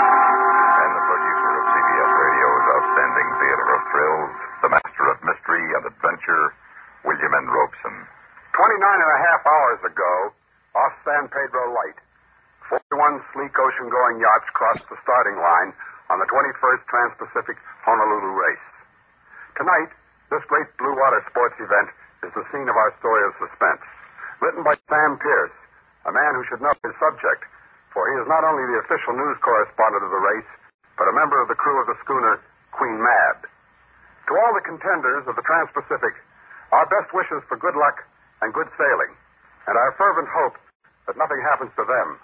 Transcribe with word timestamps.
And 0.00 0.90
the 0.96 1.04
producer 1.04 1.50
of 1.60 1.64
CBS 1.70 2.12
Radio's 2.16 2.66
outstanding 2.72 3.28
theater 3.36 3.66
of 3.68 3.80
thrills, 3.92 4.32
the 4.64 4.70
master 4.72 5.04
of 5.12 5.16
mystery 5.24 5.64
and 5.76 5.84
adventure, 5.84 6.44
William 7.04 7.32
N. 7.36 7.46
Robson. 7.52 7.94
29 8.56 8.80
and 8.80 9.12
a 9.12 9.20
half 9.28 9.42
hours 9.44 9.80
ago, 9.84 10.12
off 10.76 10.92
San 11.04 11.28
Pedro 11.28 11.72
Light, 11.74 11.98
41 12.70 13.18
sleek 13.34 13.54
ocean-going 13.58 14.22
yachts 14.22 14.46
crossed 14.54 14.86
the 14.86 15.00
starting 15.02 15.36
line 15.42 15.74
on 16.08 16.22
the 16.22 16.28
21st 16.30 16.82
Trans-Pacific 16.86 17.58
Honolulu 17.82 18.30
race. 18.38 18.68
Tonight, 19.58 19.90
this 20.30 20.46
great 20.46 20.70
blue 20.78 20.94
water 20.94 21.18
sports 21.26 21.58
event 21.58 21.90
is 22.22 22.30
the 22.38 22.46
scene 22.54 22.70
of 22.70 22.78
our 22.78 22.94
story 23.02 23.26
of 23.26 23.34
suspense. 23.42 23.82
Written 24.38 24.62
by 24.62 24.78
Sam 24.86 25.18
Pierce, 25.18 25.56
a 26.06 26.12
man 26.14 26.38
who 26.38 26.46
should 26.46 26.62
know 26.62 26.72
his 26.86 26.94
subject, 27.02 27.44
for 27.94 28.06
he 28.10 28.14
is 28.22 28.28
not 28.30 28.46
only 28.46 28.64
the 28.70 28.82
official 28.86 29.14
news 29.14 29.38
correspondent 29.42 30.06
of 30.06 30.12
the 30.14 30.24
race, 30.34 30.50
but 30.98 31.10
a 31.10 31.16
member 31.16 31.40
of 31.42 31.48
the 31.48 31.58
crew 31.58 31.80
of 31.80 31.86
the 31.86 31.98
schooner 32.04 32.38
Queen 32.70 32.98
Mab. 33.00 33.46
To 34.28 34.32
all 34.38 34.52
the 34.54 34.62
contenders 34.62 35.26
of 35.26 35.34
the 35.34 35.42
Trans-Pacific, 35.42 36.14
our 36.70 36.86
best 36.86 37.10
wishes 37.10 37.42
for 37.50 37.58
good 37.58 37.74
luck 37.74 37.98
and 38.42 38.54
good 38.54 38.70
sailing, 38.78 39.12
and 39.66 39.74
our 39.74 39.92
fervent 39.98 40.30
hope 40.30 40.54
that 41.06 41.18
nothing 41.18 41.42
happens 41.42 41.74
to 41.74 41.84
them 41.84 42.18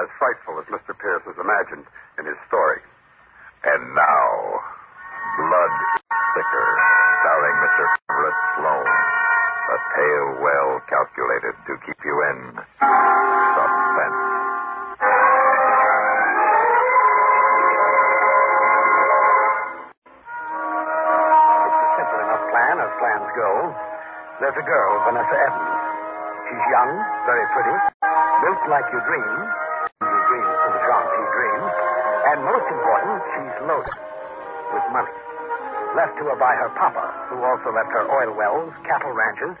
as 0.00 0.08
frightful 0.16 0.56
as 0.56 0.66
Mr. 0.72 0.96
Pierce 0.96 1.22
has 1.28 1.36
imagined 1.36 1.84
in 2.16 2.24
his 2.24 2.38
story. 2.48 2.80
And 3.64 3.92
now, 3.92 4.24
Blood 5.36 5.74
Thicker, 6.32 6.68
starring 7.20 7.56
Mr. 7.60 7.84
Everett 8.08 8.38
Sloan. 8.56 8.88
A 9.70 9.78
tale 9.94 10.42
well 10.42 10.80
calculated 10.88 11.54
to 11.66 11.76
keep 11.86 12.00
you 12.04 12.16
in 12.32 12.56
suspense. 12.80 14.29
Plan, 22.70 22.86
as 22.86 22.94
plans 23.02 23.26
go. 23.34 23.50
There's 24.38 24.54
a 24.54 24.62
girl, 24.62 24.90
Vanessa 25.02 25.36
Evans. 25.42 25.74
She's 26.46 26.64
young, 26.70 26.90
very 27.26 27.46
pretty, 27.50 27.76
built 28.46 28.62
like 28.70 28.86
you 28.94 29.00
dream. 29.10 29.34
You 30.06 30.20
dream 30.30 30.46
from 30.46 30.70
the 30.78 30.82
Jean 30.86 31.04
she 31.10 31.24
dreams. 31.34 31.70
And 32.30 32.36
most 32.46 32.66
important, 32.70 33.16
she's 33.34 33.56
loaded 33.66 33.98
with 34.70 34.86
money. 34.94 35.14
Left 35.98 36.14
to 36.22 36.24
her 36.30 36.38
by 36.38 36.54
her 36.62 36.70
papa, 36.78 37.10
who 37.26 37.42
also 37.42 37.74
left 37.74 37.90
her 37.90 38.06
oil 38.06 38.38
wells, 38.38 38.70
cattle 38.86 39.10
ranches, 39.10 39.58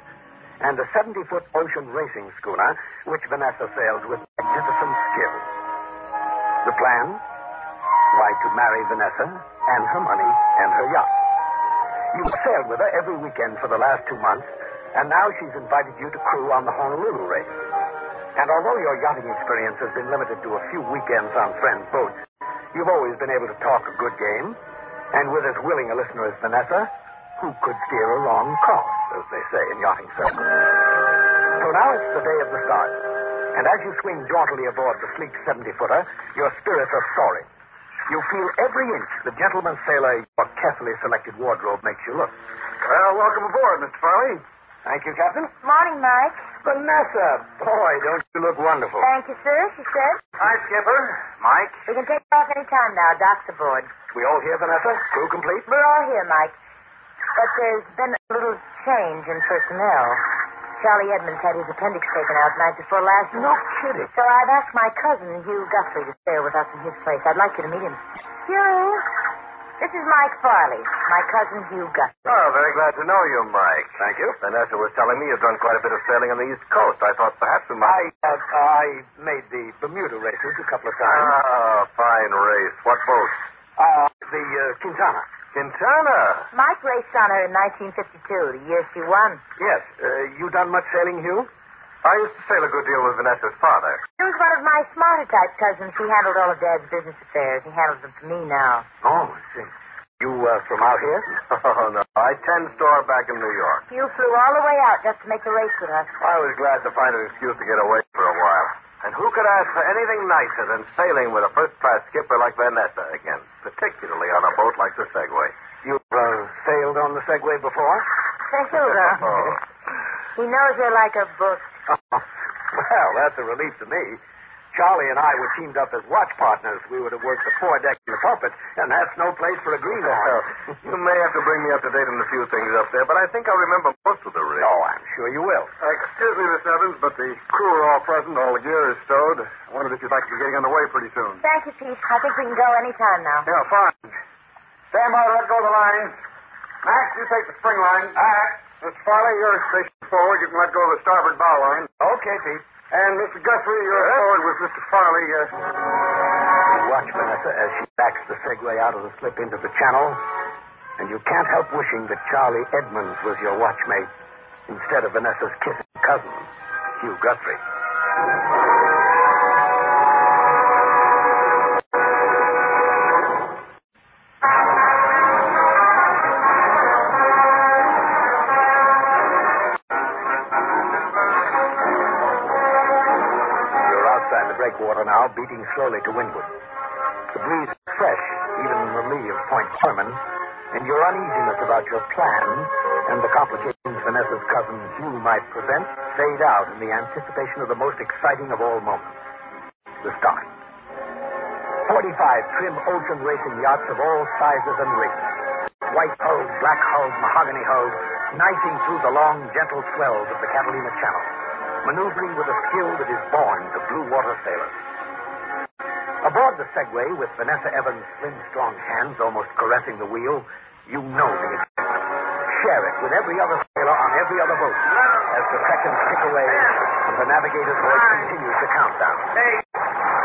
and 0.62 0.78
a 0.78 0.86
70-foot 0.94 1.42
ocean 1.58 1.90
racing 1.90 2.30
schooner, 2.38 2.78
which 3.10 3.26
Vanessa 3.26 3.66
sails 3.74 4.06
with 4.06 4.22
magnificent 4.38 4.94
skill. 5.10 5.34
The 6.70 6.74
plan? 6.78 7.06
Why, 7.10 8.30
to 8.38 8.48
marry 8.54 8.82
Vanessa 8.86 9.26
and 9.26 9.82
her 9.82 10.02
money 10.02 10.30
and 10.62 10.70
her 10.78 10.86
yacht. 10.94 11.19
You've 12.18 12.34
sailed 12.42 12.66
with 12.66 12.82
her 12.82 12.90
every 12.98 13.16
weekend 13.22 13.58
for 13.62 13.70
the 13.70 13.78
last 13.78 14.02
two 14.10 14.18
months, 14.18 14.46
and 14.98 15.06
now 15.06 15.30
she's 15.38 15.54
invited 15.54 15.94
you 16.02 16.10
to 16.10 16.18
crew 16.26 16.50
on 16.50 16.66
the 16.66 16.74
Honolulu 16.74 17.22
race. 17.30 17.54
And 18.34 18.50
although 18.50 18.78
your 18.82 18.98
yachting 18.98 19.30
experience 19.30 19.78
has 19.78 19.94
been 19.94 20.10
limited 20.10 20.42
to 20.42 20.50
a 20.58 20.62
few 20.74 20.82
weekends 20.90 21.30
on 21.38 21.54
friends' 21.62 21.86
boats, 21.94 22.18
you've 22.74 22.90
always 22.90 23.14
been 23.22 23.30
able 23.30 23.46
to 23.46 23.58
talk 23.62 23.86
a 23.86 23.94
good 23.98 24.14
game. 24.18 24.58
And 25.14 25.30
with 25.34 25.42
as 25.42 25.58
willing 25.66 25.90
a 25.90 25.98
listener 25.98 26.30
as 26.30 26.36
Vanessa, 26.38 26.86
who 27.42 27.50
could 27.62 27.78
steer 27.86 28.08
a 28.18 28.20
long 28.26 28.54
course, 28.62 28.98
as 29.18 29.24
they 29.30 29.42
say 29.50 29.62
in 29.74 29.78
yachting 29.82 30.10
circles. 30.14 30.38
So 30.38 31.66
now 31.74 31.88
it's 31.94 32.10
the 32.14 32.22
day 32.26 32.38
of 32.42 32.48
the 32.50 32.60
start. 32.66 32.90
And 33.58 33.66
as 33.66 33.78
you 33.82 33.90
swing 34.02 34.22
jauntily 34.30 34.66
aboard 34.70 34.98
the 35.02 35.10
sleek 35.18 35.34
70-footer, 35.46 36.06
your 36.38 36.50
spirits 36.62 36.90
are 36.94 37.06
soaring. 37.18 37.46
You 38.10 38.18
feel 38.26 38.48
every 38.58 38.90
inch 38.90 39.10
the 39.22 39.30
gentleman 39.38 39.78
sailor 39.86 40.26
your 40.26 40.46
carefully 40.58 40.92
selected 40.98 41.38
wardrobe 41.38 41.78
makes 41.86 42.02
you 42.10 42.18
look. 42.18 42.30
Well, 42.30 43.14
welcome 43.14 43.46
aboard, 43.46 43.86
Mr. 43.86 43.98
Farley. 44.02 44.42
Thank 44.82 45.06
you, 45.06 45.14
Captain. 45.14 45.46
Morning, 45.62 46.00
Mike. 46.02 46.34
Vanessa, 46.66 47.28
boy, 47.62 47.92
don't 48.02 48.24
you 48.34 48.40
look 48.42 48.58
wonderful. 48.58 48.98
Thank 49.14 49.28
you, 49.28 49.36
sir, 49.44 49.58
she 49.76 49.84
said. 49.84 50.14
Hi, 50.34 50.54
Skipper. 50.66 51.00
Mike. 51.44 51.72
We 51.86 51.92
can 52.00 52.06
take 52.08 52.24
off 52.32 52.48
any 52.56 52.66
time 52.66 52.92
now. 52.98 53.14
Doc's 53.20 53.46
aboard. 53.46 53.84
We 54.16 54.24
all 54.26 54.40
here, 54.42 54.58
Vanessa? 54.58 54.90
Crew 55.14 55.28
complete? 55.30 55.62
We're 55.70 55.84
all 55.84 56.04
here, 56.10 56.26
Mike. 56.26 56.52
But 57.36 57.50
there's 57.62 57.88
been 57.94 58.12
a 58.16 58.20
little 58.34 58.56
change 58.82 59.24
in 59.30 59.38
personnel. 59.46 60.06
Charlie 60.80 61.12
Edmonds 61.12 61.40
had 61.44 61.54
his 61.60 61.68
appendix 61.68 62.02
taken 62.16 62.36
out 62.40 62.52
night 62.56 62.76
before 62.80 63.00
last. 63.04 63.30
No 63.36 63.52
kidding. 63.84 64.08
So 64.16 64.22
I've 64.24 64.48
asked 64.48 64.72
my 64.72 64.88
cousin, 64.96 65.28
Hugh 65.44 65.64
Guthrie, 65.68 66.08
to 66.08 66.14
stay 66.24 66.38
with 66.40 66.56
us 66.56 66.68
in 66.76 66.80
his 66.88 66.96
place. 67.04 67.20
I'd 67.28 67.36
like 67.36 67.52
you 67.60 67.68
to 67.68 67.70
meet 67.72 67.84
him. 67.84 67.92
Hugh, 68.48 68.92
this 69.80 69.92
is 69.92 70.04
Mike 70.08 70.36
Farley, 70.40 70.80
my 70.80 71.22
cousin 71.32 71.60
Hugh 71.72 71.88
Guthrie. 71.92 72.24
Oh, 72.28 72.46
very 72.56 72.72
glad 72.72 72.96
to 72.96 73.04
know 73.04 73.20
you, 73.28 73.40
Mike. 73.52 73.88
Thank 74.00 74.16
you. 74.20 74.28
Vanessa 74.40 74.76
was 74.80 74.88
telling 74.96 75.20
me 75.20 75.28
you've 75.28 75.44
done 75.44 75.60
quite 75.60 75.76
a 75.76 75.82
bit 75.84 75.92
of 75.92 76.00
sailing 76.08 76.32
on 76.32 76.40
the 76.40 76.48
East 76.48 76.64
Coast. 76.72 77.00
I 77.04 77.12
thought 77.16 77.36
perhaps 77.36 77.68
we 77.68 77.76
I, 77.76 77.84
might. 77.84 78.12
uh, 78.24 78.36
I 78.36 78.84
made 79.20 79.44
the 79.52 79.72
Bermuda 79.84 80.16
races 80.16 80.52
a 80.60 80.66
couple 80.68 80.88
of 80.88 80.96
times. 80.96 81.24
Ah, 81.28 81.88
fine 81.96 82.32
race. 82.32 82.76
What 82.88 83.00
boat? 83.04 83.32
Uh, 83.78 84.08
the 84.30 84.42
uh, 84.42 84.78
Quintana. 84.82 85.22
Quintana. 85.52 86.18
Mike 86.54 86.82
raced 86.86 87.10
on 87.18 87.28
her 87.30 87.42
in 87.46 87.52
1952, 87.90 88.58
the 88.58 88.62
year 88.70 88.82
she 88.94 89.02
won. 89.02 89.34
Yes. 89.58 89.82
Uh, 89.98 90.06
you 90.38 90.46
done 90.50 90.70
much 90.70 90.86
sailing, 90.94 91.22
Hugh? 91.22 91.46
I 92.00 92.16
used 92.16 92.32
to 92.32 92.42
sail 92.48 92.64
a 92.64 92.70
good 92.72 92.86
deal 92.88 93.02
with 93.04 93.20
Vanessa's 93.20 93.52
father. 93.60 93.92
He 94.16 94.24
was 94.24 94.32
one 94.40 94.52
of 94.56 94.62
my 94.64 94.80
smarter 94.96 95.28
type 95.28 95.52
cousins. 95.60 95.92
He 96.00 96.04
handled 96.08 96.38
all 96.40 96.48
of 96.48 96.56
Dad's 96.56 96.88
business 96.88 97.18
affairs. 97.28 97.60
He 97.66 97.72
handles 97.76 98.00
them 98.00 98.12
for 98.16 98.26
me 98.30 98.40
now. 98.48 98.86
Oh, 99.04 99.28
I 99.28 99.40
see. 99.52 99.68
You 100.24 100.32
uh, 100.32 100.60
from 100.68 100.80
out 100.80 101.00
here? 101.00 101.20
Oh, 101.60 101.92
no. 101.92 102.00
I 102.16 102.32
tend 102.40 102.72
store 102.76 103.04
back 103.04 103.28
in 103.28 103.36
New 103.36 103.52
York. 103.52 103.84
You 103.92 104.04
flew 104.16 104.32
all 104.32 104.52
the 104.56 104.64
way 104.64 104.76
out 104.88 105.04
just 105.04 105.20
to 105.24 105.26
make 105.28 105.44
the 105.44 105.52
race 105.52 105.72
with 105.80 105.90
us. 105.92 106.08
I 106.24 106.40
was 106.40 106.52
glad 106.56 106.80
to 106.88 106.90
find 106.92 107.12
an 107.16 107.26
excuse 107.28 107.56
to 107.56 107.64
get 107.68 107.76
away 107.84 108.00
for 108.16 108.24
a 108.24 108.36
while. 108.36 108.68
And 109.04 109.16
who 109.16 109.30
could 109.32 109.48
ask 109.48 109.68
for 109.72 109.84
anything 109.84 110.28
nicer 110.28 110.64
than 110.68 110.84
sailing 110.92 111.32
with 111.32 111.44
a 111.44 111.52
first-class 111.56 112.04
skipper 112.12 112.36
like 112.36 112.56
Vanessa 112.56 113.08
again, 113.16 113.40
particularly 113.64 114.28
on 114.28 114.44
a 114.44 114.52
boat 114.60 114.76
like 114.76 114.92
the 115.00 115.08
Segway? 115.08 115.48
You've 115.88 116.04
uh, 116.12 116.44
sailed 116.68 117.00
on 117.00 117.16
the 117.16 117.24
Segway 117.24 117.56
before? 117.60 117.98
Hilda. 118.70 119.08
Oh. 119.22 119.56
He 120.36 120.42
knows 120.46 120.76
her 120.76 120.92
like 120.94 121.16
a 121.16 121.26
book. 121.38 121.60
well, 122.12 123.10
that's 123.16 123.36
a 123.38 123.42
relief 123.42 123.74
to 123.80 123.86
me. 123.86 124.16
Charlie 124.80 125.12
and 125.12 125.20
I 125.20 125.36
were 125.36 125.52
teamed 125.60 125.76
up 125.76 125.92
as 125.92 126.00
watch 126.08 126.32
partners. 126.40 126.80
We 126.88 127.04
were 127.04 127.12
to 127.12 127.20
work 127.20 127.36
the 127.44 127.52
foredeck 127.60 128.00
and 128.08 128.16
the 128.16 128.20
pulpit, 128.24 128.48
and 128.80 128.88
that's 128.88 129.12
no 129.20 129.28
place 129.36 129.60
for 129.60 129.76
a 129.76 129.80
greenhorn. 129.84 130.40
you 130.88 130.96
may 130.96 131.18
have 131.20 131.36
to 131.36 131.42
bring 131.44 131.68
me 131.68 131.76
up 131.76 131.84
to 131.84 131.92
date 131.92 132.08
on 132.08 132.16
a 132.16 132.28
few 132.32 132.48
things 132.48 132.72
up 132.80 132.88
there, 132.88 133.04
but 133.04 133.12
I 133.20 133.28
think 133.28 133.44
I 133.44 133.52
remember 133.52 133.92
most 134.08 134.24
of 134.24 134.32
the 134.32 134.40
rig. 134.40 134.64
oh, 134.64 134.80
I'm 134.88 135.04
sure 135.12 135.28
you 135.36 135.44
will. 135.44 135.68
Uh, 135.84 135.92
excuse 136.00 136.32
me, 136.32 136.44
Miss 136.48 136.64
Evans, 136.64 136.96
but 136.96 137.12
the 137.20 137.28
crew 137.52 137.68
are 137.76 137.92
all 137.92 138.00
present. 138.08 138.32
All 138.40 138.56
the 138.56 138.64
gear 138.64 138.96
is 138.96 138.98
stowed. 139.04 139.44
I 139.44 139.68
wondered 139.76 139.92
if 139.92 140.00
you'd 140.00 140.08
like 140.08 140.24
to 140.24 140.32
be 140.32 140.40
getting 140.40 140.56
underway 140.56 140.88
pretty 140.88 141.12
soon. 141.12 141.36
Thank 141.44 141.68
you, 141.68 141.76
Pete. 141.76 142.00
I 142.00 142.16
think 142.24 142.32
we 142.40 142.48
can 142.48 142.56
go 142.56 142.68
any 142.80 142.96
time 142.96 143.20
now. 143.20 143.44
Yeah, 143.44 143.60
fine. 143.68 144.00
Stand 144.96 145.12
by 145.12 145.28
to 145.28 145.32
let 145.36 145.44
go 145.44 145.60
of 145.60 145.64
the 145.68 145.74
line. 145.76 146.08
Max, 146.88 147.04
you 147.20 147.24
take 147.28 147.44
the 147.52 147.56
spring 147.60 147.76
line. 147.76 148.08
All 148.16 148.32
right. 148.32 148.54
Mr. 148.80 148.96
Farley, 149.04 149.36
you're 149.44 149.60
stationed 149.76 150.08
forward. 150.08 150.40
You 150.40 150.48
can 150.48 150.56
let 150.56 150.72
go 150.72 150.80
of 150.88 150.96
the 150.96 151.00
starboard 151.04 151.36
bow 151.36 151.56
line. 151.68 151.84
Okay, 152.00 152.36
Pete. 152.48 152.64
And 152.90 153.10
Mr. 153.22 153.38
Guthrie, 153.38 153.82
you're 153.86 154.06
forward 154.10 154.42
with 154.50 154.58
Mr. 154.66 154.82
Farley. 154.90 155.26
Uh, 155.30 155.46
You 155.46 156.90
watch 156.90 157.06
Vanessa 157.14 157.50
as 157.54 157.70
she 157.78 157.84
backs 157.96 158.22
the 158.26 158.34
Segway 158.42 158.78
out 158.82 158.94
of 158.98 159.02
the 159.06 159.12
slip 159.22 159.38
into 159.38 159.56
the 159.62 159.70
channel, 159.78 160.10
and 160.98 161.06
you 161.08 161.18
can't 161.22 161.46
help 161.54 161.70
wishing 161.70 162.06
that 162.10 162.18
Charlie 162.30 162.66
Edmonds 162.74 163.18
was 163.22 163.38
your 163.42 163.54
watchmate 163.62 164.10
instead 164.68 165.04
of 165.06 165.12
Vanessa's 165.14 165.54
kissing 165.62 165.86
cousin, 166.02 166.34
Hugh 167.02 167.16
Guthrie. 167.22 167.62
Breakwater 184.90 185.06
now, 185.06 185.30
beating 185.38 185.62
slowly 185.78 186.02
to 186.02 186.10
windward. 186.10 186.50
The 187.30 187.38
breeze 187.38 187.70
is 187.70 187.94
fresh, 187.94 188.24
even 188.58 188.74
in 188.74 188.90
the 188.90 189.04
lee 189.06 189.30
of 189.30 189.38
Point 189.46 189.70
Fermin, 189.78 190.10
and 190.74 190.82
your 190.82 190.98
uneasiness 191.06 191.62
about 191.62 191.86
your 191.86 192.02
plan 192.10 192.42
and 193.14 193.22
the 193.22 193.30
complications 193.30 194.02
Vanessa's 194.02 194.42
cousin 194.50 194.74
Hugh 194.98 195.14
might 195.22 195.46
present 195.54 195.86
fade 196.18 196.42
out 196.42 196.74
in 196.74 196.82
the 196.82 196.90
anticipation 196.90 197.62
of 197.62 197.70
the 197.70 197.78
most 197.78 198.02
exciting 198.02 198.50
of 198.50 198.58
all 198.58 198.82
moments 198.82 199.14
the 200.02 200.10
start. 200.18 200.42
45 201.86 202.10
trim 202.58 202.74
ocean 202.90 203.22
racing 203.22 203.62
yachts 203.62 203.86
of 203.94 203.94
all 203.94 204.26
sizes 204.42 204.74
and 204.74 204.90
rigs. 204.98 205.22
White 205.94 206.18
hulled, 206.18 206.50
black 206.58 206.82
hulled, 206.82 207.14
mahogany 207.22 207.62
hulled, 207.62 207.94
knifing 208.34 208.74
through 208.90 209.06
the 209.06 209.14
long, 209.14 209.38
gentle 209.54 209.86
swells 209.94 210.26
of 210.26 210.38
the 210.42 210.50
Catalina 210.50 210.90
Channel, 210.98 211.24
maneuvering 211.86 212.34
with 212.34 212.50
a 212.50 212.58
skill 212.74 212.90
that 212.98 213.06
is 213.06 213.22
born 213.30 213.62
to 213.70 213.78
blue 213.86 214.10
water 214.10 214.34
sailors. 214.42 214.79
Aboard 216.20 216.58
the 216.60 216.68
Segway, 216.76 217.08
with 217.16 217.30
Vanessa 217.40 217.72
Evans' 217.72 218.04
slim, 218.20 218.34
strong 218.52 218.76
hands 218.76 219.16
almost 219.24 219.48
caressing 219.56 219.96
the 219.98 220.04
wheel, 220.04 220.44
you 220.92 221.00
know 221.16 221.30
the 221.32 221.48
excitement. 221.56 222.04
Share 222.60 222.84
it 222.92 222.96
with 223.00 223.12
every 223.16 223.40
other 223.40 223.56
sailor 223.72 223.96
on 223.96 224.10
every 224.20 224.36
other 224.44 224.56
boat 224.60 224.76
as 224.76 225.44
the 225.48 225.60
seconds 225.64 225.96
tick 226.12 226.20
away 226.28 226.44
and 227.08 227.14
the 227.24 227.24
navigator's 227.24 227.80
voice 227.80 228.04
continues 228.20 228.56
the 228.60 228.68
countdown. 228.68 229.16
Hey, 229.32 229.54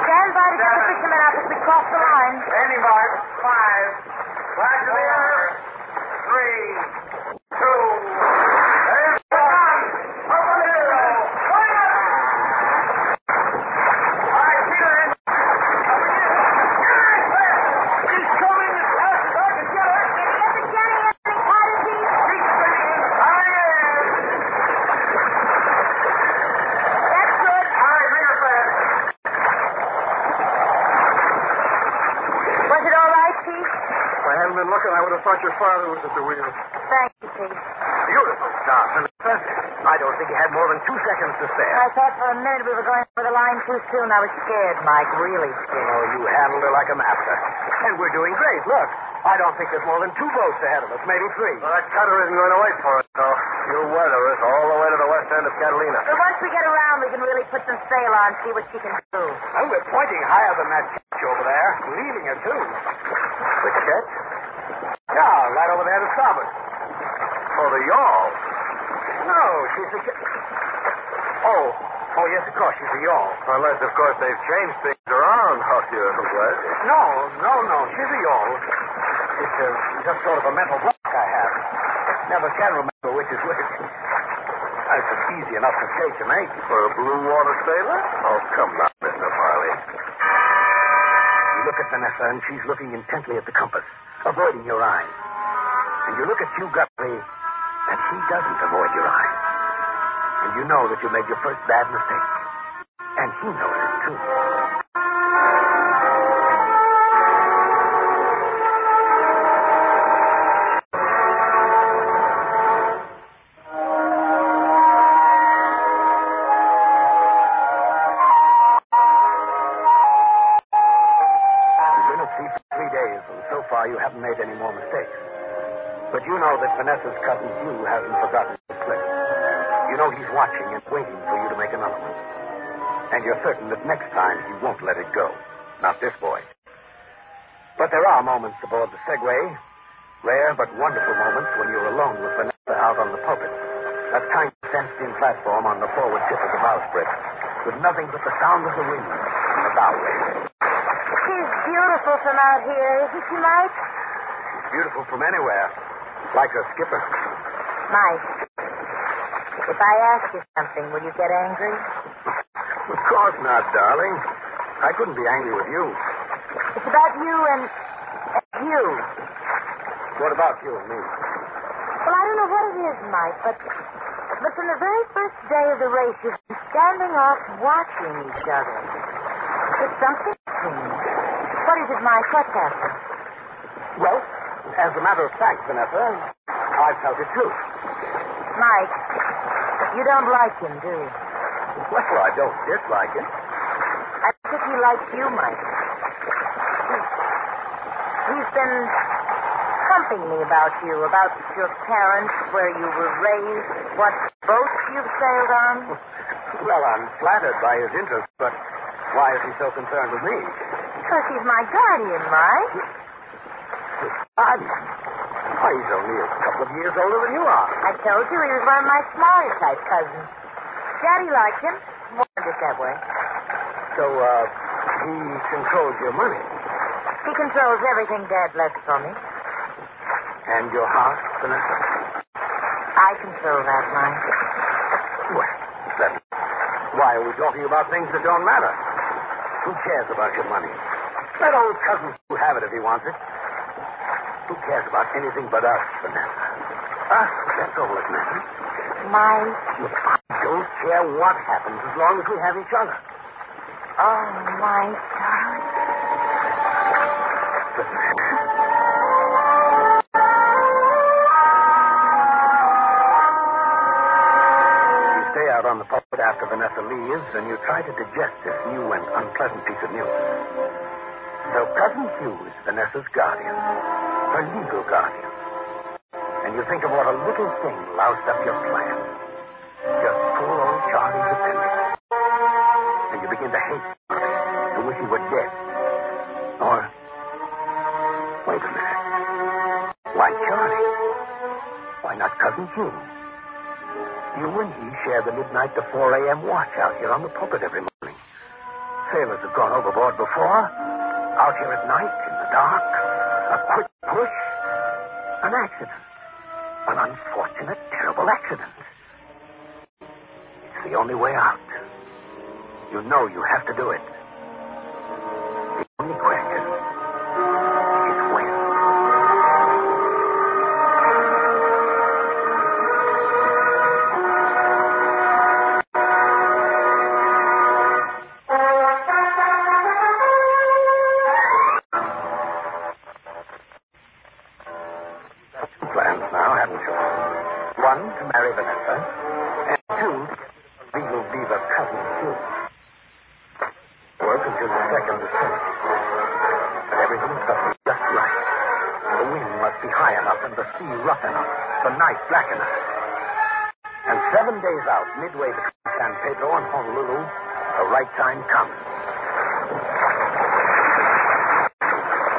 Stand 0.04 0.32
by 0.36 0.48
to 0.52 0.58
get 0.60 0.68
the 0.76 0.84
fishermen 0.84 1.22
out 1.24 1.34
as 1.40 1.46
we 1.48 1.56
cross 1.64 1.86
the 1.88 2.00
line. 2.00 2.36
Standing 2.44 2.82
by. 2.84 3.04
Five. 3.40 3.88
Flag 4.60 4.78
to 4.84 4.92
the 4.92 5.06
air. 5.16 5.40
Three. 6.28 6.76
Two. 7.56 7.84
There's 8.86 9.20
one. 9.32 9.80
Up 10.28 10.44
a 10.44 10.56
zero. 10.60 11.04
All 14.26 14.44
right, 14.44 14.62
Peter. 14.70 15.16
She's 18.06 18.30
coming 18.44 18.74
as 18.76 18.90
fast 18.96 19.24
as 19.26 19.36
I 19.36 19.50
can 19.56 19.68
get 19.74 19.88
her. 19.88 20.04
Get 20.16 20.52
the 20.56 20.64
Jenny 20.76 21.00
in 21.00 21.16
the 21.26 21.36
cottage. 21.46 21.82
She's 21.86 22.46
spinning. 22.46 23.02
Hurry 23.16 23.52
in. 23.56 24.06
That's 27.10 27.36
good. 27.42 27.66
All 27.76 27.90
right, 27.96 28.08
bring 28.12 28.26
her 28.30 28.38
fast. 28.46 28.70
Was 32.66 32.84
it 32.86 32.96
all 32.98 33.12
right, 33.14 33.38
Pete? 33.46 33.70
If 33.70 34.26
I 34.26 34.34
hadn't 34.42 34.58
been 34.58 34.70
looking, 34.74 34.92
I 35.16 35.24
have 35.24 35.32
thought 35.32 35.40
your 35.48 35.56
father 35.56 35.88
was 35.96 36.04
at 36.04 36.12
the 36.12 36.28
wheel. 36.28 36.44
Thank 36.44 37.12
you, 37.24 37.32
Pete. 37.40 37.56
Beautiful 37.56 38.50
start, 38.68 38.88
Vanessa. 39.00 39.32
I 39.88 39.96
don't 39.96 40.12
think 40.20 40.28
you 40.28 40.36
had 40.36 40.52
more 40.52 40.68
than 40.68 40.84
two 40.84 41.00
seconds 41.08 41.40
to 41.40 41.48
spare. 41.56 41.72
I 41.72 41.88
thought 41.96 42.20
for 42.20 42.36
a 42.36 42.38
minute 42.44 42.68
we 42.68 42.76
were 42.76 42.84
going 42.84 43.08
over 43.16 43.24
the 43.24 43.32
line 43.32 43.64
too 43.64 43.80
soon. 43.96 44.12
I 44.12 44.20
was 44.28 44.34
scared, 44.44 44.84
Mike, 44.84 45.08
really 45.16 45.56
scared. 45.72 45.88
Oh, 45.88 46.04
you 46.20 46.28
handled 46.36 46.68
her 46.68 46.74
like 46.76 46.92
a 46.92 47.00
master. 47.00 47.36
And 47.88 47.96
we're 47.96 48.12
doing 48.12 48.36
great. 48.36 48.60
Look, 48.68 48.90
I 49.24 49.40
don't 49.40 49.56
think 49.56 49.72
there's 49.72 49.88
more 49.88 50.04
than 50.04 50.12
two 50.20 50.28
boats 50.36 50.60
ahead 50.68 50.84
of 50.84 50.92
us, 50.92 51.00
maybe 51.08 51.24
three. 51.40 51.64
Well, 51.64 51.72
that 51.72 51.88
cutter 51.96 52.20
isn't 52.28 52.36
going 52.36 52.52
to 52.52 52.60
wait 52.68 52.76
for 52.84 53.00
us, 53.00 53.08
though. 53.16 53.36
You'll 53.72 53.96
weather 53.96 54.20
us 54.36 54.42
all 54.44 54.68
the 54.68 54.78
way 54.84 54.90
to 54.92 55.00
the 55.00 55.10
west 55.16 55.32
end 55.32 55.48
of 55.48 55.56
Catalina. 55.64 56.12
But 56.12 56.20
once 56.20 56.44
we 56.44 56.52
get 56.52 56.68
around, 56.68 57.08
we 57.08 57.08
can 57.16 57.24
really 57.24 57.48
put 57.56 57.64
some 57.64 57.80
sail 57.88 58.12
on 58.12 58.36
and 58.36 58.38
see 58.44 58.52
what 58.52 58.68
she 58.68 58.84
can 58.84 58.92
do. 59.16 59.24
Well, 59.32 59.72
we're 59.72 59.88
pointing 59.96 60.20
higher 60.28 60.52
than 60.60 60.68
that 60.76 60.86
ketch 60.92 61.24
over 61.24 61.44
there. 61.48 61.70
Leading 62.04 62.26
her, 62.36 62.38
too. 62.44 62.60
The 63.64 63.72
ketch? 63.80 64.25
Yeah, 65.16 65.56
right 65.56 65.72
over 65.72 65.88
there 65.88 66.02
to 66.04 66.10
starboard. 66.12 66.50
Oh, 66.52 67.70
the 67.72 67.82
yawl. 67.88 68.24
No, 69.32 69.44
she's 69.72 69.92
a... 69.96 70.00
Oh, 71.48 71.66
oh, 71.72 72.28
yes, 72.36 72.44
of 72.52 72.56
course, 72.60 72.76
she's 72.76 72.92
a 72.92 73.02
yawl. 73.08 73.32
Unless, 73.48 73.80
of 73.80 73.96
course, 73.96 74.20
they've 74.20 74.44
changed 74.44 74.76
things 74.84 75.08
around 75.08 75.64
out 75.64 75.88
here, 75.88 76.12
Wes. 76.20 76.56
No, 76.84 77.32
no, 77.40 77.54
no, 77.64 77.78
she's 77.96 78.12
a 78.12 78.20
yawl. 78.28 78.50
It's 79.40 79.58
uh, 79.64 79.68
just 80.04 80.20
sort 80.28 80.36
of 80.44 80.52
a 80.52 80.54
mental 80.54 80.84
block 80.84 81.00
I 81.08 81.26
have. 81.32 81.54
Never 82.36 82.52
can 82.60 82.72
remember 82.76 83.16
which 83.16 83.32
is 83.32 83.40
which. 83.40 83.56
It's 83.56 85.28
easy 85.40 85.56
enough 85.56 85.76
mistake 85.80 86.16
to 86.20 86.26
make. 86.28 86.52
For 86.68 86.80
a 86.88 86.92
blue 86.92 87.22
water 87.24 87.56
sailor? 87.64 88.00
Oh, 88.04 88.40
come 88.52 88.72
now, 88.84 88.92
Mr. 89.00 89.28
Farley. 89.32 89.74
Look 91.72 91.78
at 91.80 91.88
Vanessa, 91.88 92.26
and 92.36 92.40
she's 92.52 92.64
looking 92.68 92.92
intently 92.92 93.40
at 93.40 93.46
the 93.48 93.56
compass, 93.56 93.88
avoiding 94.26 94.66
your 94.66 94.82
eyes. 94.82 95.14
And 96.10 96.18
you 96.18 96.26
look 96.26 96.42
at 96.42 96.50
Hugh 96.58 96.70
Guthrie, 96.74 97.22
and 97.22 97.98
he 98.10 98.18
doesn't 98.30 98.60
avoid 98.66 98.92
your 98.98 99.08
eyes. 99.08 99.38
And 100.46 100.52
you 100.58 100.64
know 100.68 100.90
that 100.90 100.98
you 101.02 101.10
made 101.14 101.26
your 101.30 101.38
first 101.46 101.62
bad 101.70 101.86
mistake. 101.94 102.30
And 103.22 103.30
he 103.42 103.48
knows 103.54 103.78
it, 103.78 103.94
too. 104.10 104.85
Vanessa's 126.86 127.18
cousin 127.26 127.50
Hugh 127.66 127.82
hasn't 127.82 128.14
forgotten 128.14 128.54
the 128.70 128.78
slip. 128.86 129.02
You 129.90 129.98
know 129.98 130.14
he's 130.14 130.30
watching 130.38 130.70
and 130.70 130.86
waiting 130.94 131.18
for 131.18 131.34
you 131.42 131.50
to 131.50 131.58
make 131.58 131.74
another 131.74 131.98
one. 131.98 132.14
And 133.10 133.26
you're 133.26 133.42
certain 133.42 133.74
that 133.74 133.82
next 133.90 134.06
time 134.14 134.38
he 134.46 134.54
won't 134.62 134.78
let 134.86 134.94
it 135.02 135.10
go. 135.10 135.34
Not 135.82 135.98
this 135.98 136.14
boy. 136.22 136.46
But 137.82 137.90
there 137.90 138.06
are 138.06 138.22
moments 138.22 138.62
aboard 138.62 138.94
the 138.94 139.02
Segway, 139.02 139.58
rare 140.22 140.54
but 140.54 140.70
wonderful 140.78 141.18
moments 141.26 141.50
when 141.58 141.74
you're 141.74 141.90
alone 141.90 142.22
with 142.22 142.38
Vanessa 142.38 142.78
out 142.78 143.02
on 143.02 143.10
the 143.18 143.22
pulpit. 143.26 143.50
That 144.14 144.22
tiny 144.30 144.54
fenced-in 144.70 145.10
platform 145.18 145.66
on 145.66 145.82
the 145.82 145.90
forward 145.98 146.22
tip 146.30 146.38
of 146.38 146.50
the 146.54 146.62
bowsprit, 146.62 147.10
with 147.66 147.82
nothing 147.82 148.14
but 148.14 148.22
the 148.22 148.34
sound 148.38 148.62
of 148.62 148.78
the 148.78 148.86
wind 148.86 149.10
and 149.10 149.62
the 149.66 149.74
bow 149.74 149.90
wave. 149.90 150.54
She's 150.62 151.50
beautiful 151.66 152.14
from 152.22 152.38
out 152.38 152.62
here, 152.62 153.10
isn't 153.10 153.26
she, 153.26 153.38
Mike? 153.42 153.74
Beautiful 154.70 155.02
from 155.10 155.26
anywhere. 155.26 155.85
Like 156.34 156.50
a 156.56 156.64
skipper. 156.74 157.02
Mike, 157.94 158.26
if 159.70 159.80
I 159.80 159.94
ask 160.16 160.26
you 160.34 160.42
something, 160.58 160.86
will 160.90 161.04
you 161.06 161.14
get 161.14 161.30
angry? 161.30 161.76
Of 162.90 163.00
course 163.06 163.38
not, 163.46 163.70
darling. 163.76 164.16
I 164.82 164.92
couldn't 164.98 165.16
be 165.16 165.26
angry 165.28 165.54
with 165.54 165.70
you. 165.70 165.86
It's 166.76 166.88
about 166.88 167.14
you 167.22 167.36
and, 167.56 167.62
and 167.66 168.64
you. 168.66 168.84
What 170.18 170.32
about 170.32 170.58
you 170.64 170.74
and 170.76 170.86
me? 170.90 170.98
Well, 170.98 172.16
I 172.16 172.22
don't 172.26 172.38
know 172.40 172.50
what 172.52 172.64
it 172.74 172.78
is, 172.90 172.98
Mike, 173.12 173.38
but 173.44 173.58
but 174.42 174.52
from 174.54 174.68
the 174.68 174.80
very 174.80 175.04
first 175.16 175.38
day 175.48 175.66
of 175.72 175.80
the 175.80 175.90
race, 175.90 176.18
you've 176.22 176.38
been 176.48 176.60
standing 176.70 177.14
off 177.16 177.40
watching 177.64 178.14
each 178.30 178.46
other. 178.46 178.78
It's 179.82 179.98
something 180.04 180.36
you. 180.36 180.72
What 181.66 181.78
is 181.82 181.90
it, 181.90 182.02
Mike? 182.04 182.28
What's 182.34 182.54
happened? 182.54 183.05
As 184.76 184.92
a 184.92 185.02
matter 185.02 185.24
of 185.24 185.32
fact, 185.40 185.64
Vanessa, 185.72 186.36
I've 186.52 187.00
felt 187.00 187.16
it 187.16 187.30
too. 187.32 187.48
Mike, 188.60 188.96
you 189.96 190.04
don't 190.04 190.28
like 190.28 190.56
him, 190.60 190.76
do 190.84 190.92
you? 190.92 191.08
Well, 191.96 192.20
I 192.20 192.32
don't 192.36 192.56
dislike 192.68 193.12
him. 193.16 193.24
I 193.24 194.32
think 194.52 194.62
he 194.68 194.76
likes 194.84 195.08
you, 195.16 195.26
Mike. 195.32 195.62
He's, 196.92 197.08
he's 198.36 198.50
been 198.52 198.76
pumping 199.96 200.24
me 200.28 200.38
about 200.44 200.76
you, 200.84 201.08
about 201.08 201.32
your 201.56 201.72
parents, 201.88 202.36
where 202.52 202.72
you 202.76 202.88
were 203.00 203.12
raised, 203.24 203.68
what 203.96 204.12
boats 204.44 204.78
you've 204.92 205.12
sailed 205.20 205.52
on. 205.52 205.78
Well, 206.66 206.82
I'm 206.82 207.06
flattered 207.20 207.54
by 207.62 207.78
his 207.78 207.92
interest, 208.00 208.32
but 208.40 208.56
why 209.14 209.36
is 209.36 209.42
he 209.44 209.52
so 209.60 209.70
concerned 209.76 210.12
with 210.16 210.24
me? 210.24 210.40
Because 211.04 211.26
he's 211.30 211.46
my 211.46 211.62
guardian, 211.68 212.24
Mike. 212.32 213.05
Guardian? 214.36 214.68
Why, 214.68 215.72
he's 215.72 215.92
only 215.96 216.20
a 216.20 216.28
couple 216.44 216.68
of 216.68 216.72
years 216.76 216.92
older 216.92 217.20
than 217.24 217.40
you 217.40 217.46
are. 217.48 217.68
I 217.88 217.96
told 218.04 218.28
you 218.28 218.36
he 218.36 218.52
was 218.52 218.68
one 218.68 218.84
of 218.84 218.88
my 218.92 219.00
smaller 219.16 219.52
type 219.64 219.80
cousins. 219.88 220.28
Daddy 221.00 221.32
liked 221.32 221.64
him. 221.64 221.76
Wanted 222.20 222.44
it 222.44 222.58
that 222.60 222.76
way. 222.76 222.92
So, 223.96 224.04
uh, 224.12 224.44
he 225.08 225.16
controls 225.56 225.96
your 226.04 226.12
money. 226.20 226.36
He 226.36 227.32
controls 227.32 227.80
everything 227.88 228.28
Dad 228.28 228.52
left 228.60 228.76
for 228.84 229.00
me. 229.08 229.12
And 230.52 230.68
your 230.76 230.84
heart, 230.84 231.16
Vanessa? 231.40 231.76
I 232.36 233.16
control 233.24 233.64
that, 233.64 233.84
Mike. 233.96 234.20
Well, 235.32 235.56
then, 235.96 236.12
why 237.00 237.16
are 237.16 237.24
we 237.24 237.32
talking 237.40 237.64
about 237.64 237.88
things 237.88 238.12
that 238.12 238.20
don't 238.28 238.44
matter? 238.44 238.76
Who 239.64 239.72
cares 239.88 240.12
about 240.12 240.36
your 240.36 240.48
money? 240.52 240.76
Let 241.40 241.56
old 241.56 241.80
cousin 241.88 242.12
have 242.36 242.60
it 242.60 242.68
if 242.68 242.76
he 242.76 242.84
wants 242.84 243.08
it. 243.08 243.16
Who 244.48 244.54
cares 244.62 244.86
about 244.88 245.10
anything 245.16 245.48
but 245.50 245.66
us, 245.66 245.86
Vanessa? 246.02 246.46
Us, 247.10 247.32
that's 247.58 247.78
all 247.78 247.90
that 247.90 248.08
matters. 248.14 248.46
Mike. 249.10 249.58
I 250.30 250.38
don't 250.44 250.68
care 250.86 251.02
what 251.18 251.36
happens 251.46 251.82
as 251.82 251.98
long 251.98 252.22
as 252.22 252.26
we 252.30 252.38
have 252.42 252.58
each 252.58 252.74
other. 252.74 252.98
Oh, 253.98 254.22
my 254.62 254.94
darling. 254.94 255.66
You 265.16 265.24
stay 265.32 265.48
out 265.54 265.66
on 265.66 265.80
the 265.80 265.86
pulpit 265.86 266.20
after 266.20 266.46
Vanessa 266.48 266.82
leaves, 266.82 267.30
and 267.36 267.48
you 267.48 267.58
try 267.66 267.82
to 267.82 267.92
digest 267.94 268.36
this 268.44 268.58
new 268.74 268.92
and 268.94 269.04
unpleasant 269.10 269.66
piece 269.66 269.82
of 269.82 269.92
news. 269.92 270.18
So 271.54 271.66
Cousin 271.78 272.10
Hugh 272.20 272.38
is 272.46 272.54
Vanessa's 272.66 273.08
guardian, 273.14 273.56
a 274.36 274.44
legal 274.52 274.84
guardian. 274.84 275.32
And 276.44 276.56
you 276.60 276.64
think 276.68 276.84
of 276.84 276.92
what 276.92 277.08
a 277.08 277.16
little 277.24 277.48
thing 277.64 277.78
loused 277.96 278.28
up 278.28 278.44
your 278.44 278.60
plan. 278.68 278.96
Just 280.04 280.20
poor 280.36 280.56
old 280.60 280.82
Charlie's 280.92 281.24
dependent. 281.32 281.72
And 283.16 283.18
you 283.24 283.28
begin 283.32 283.48
to 283.56 283.62
hate 283.64 283.86
Charlie. 284.12 284.76
You 284.76 284.82
wish 284.92 284.98
he 285.00 285.08
were 285.08 285.24
dead. 285.32 285.52
Or, 286.60 286.84
wait 288.44 288.60
a 288.60 288.70
minute. 288.76 289.00
Why 290.20 290.30
Charlie? 290.36 290.84
Why 292.04 292.14
not 292.20 292.36
Cousin 292.36 292.68
June? 292.76 292.98
You 294.36 294.52
and 294.52 294.72
he 294.84 294.88
share 295.08 295.24
the 295.24 295.32
midnight 295.32 295.72
to 295.76 295.82
4 295.96 296.28
a.m. 296.28 296.44
watch 296.44 296.76
out 296.76 297.00
here 297.00 297.12
on 297.12 297.24
the 297.24 297.30
pulpit 297.30 297.64
every 297.64 297.88
morning. 297.88 298.20
Sailors 299.16 299.40
have 299.40 299.56
gone 299.56 299.72
overboard 299.72 300.18
before. 300.18 300.68
Out 301.40 301.56
here 301.56 301.72
at 301.72 301.88
night, 301.88 302.12
in 302.28 302.34
the 302.36 302.50
dark, 302.52 303.05
a 303.46 303.58
quick 303.76 303.90
push. 304.02 304.36
An 305.44 305.54
accident. 305.54 306.04
An 306.90 306.98
unfortunate, 306.98 307.80
terrible 307.94 308.28
accident. 308.30 308.74
It's 310.66 310.82
the 310.90 310.98
only 310.98 311.16
way 311.16 311.32
out. 311.38 311.60
You 312.92 313.02
know 313.06 313.28
you 313.28 313.42
have 313.58 313.66
to 313.68 313.74
do 313.78 313.90
it. 313.92 314.15
One, 336.66 338.02
to 338.10 338.24
marry 338.34 338.50
Vanessa, 338.58 338.98
and 339.70 339.78
two, 340.02 340.18
to 340.18 340.34
get 340.34 340.50
legal 340.98 341.22
beaver 341.30 341.62
cousin 341.78 342.02
Hugh. 342.18 342.38
Work 344.26 344.42
until 344.50 344.70
the 344.74 344.82
second 344.90 345.20
finished. 345.30 345.70
But 346.90 346.98
everything 347.06 347.30
must 347.38 347.46
be 347.46 347.74
just 347.86 348.06
right. 348.18 348.38
The 349.14 349.26
wind 349.30 349.52
must 349.62 349.78
be 349.78 349.90
high 349.94 350.18
enough 350.18 350.42
and 350.42 350.58
the 350.58 350.66
sea 350.74 350.90
rough 351.06 351.22
enough, 351.22 351.50
the 351.86 351.94
night 352.02 352.18
black 352.34 352.50
enough. 352.50 352.76
And 354.10 354.18
seven 354.34 354.58
days 354.58 354.86
out, 354.90 355.06
midway 355.22 355.54
between 355.54 355.90
San 356.02 356.18
Pedro 356.26 356.50
and 356.50 356.66
Honolulu, 356.74 357.22
the 357.78 357.86
right 357.94 358.10
time 358.18 358.42
comes. 358.50 358.85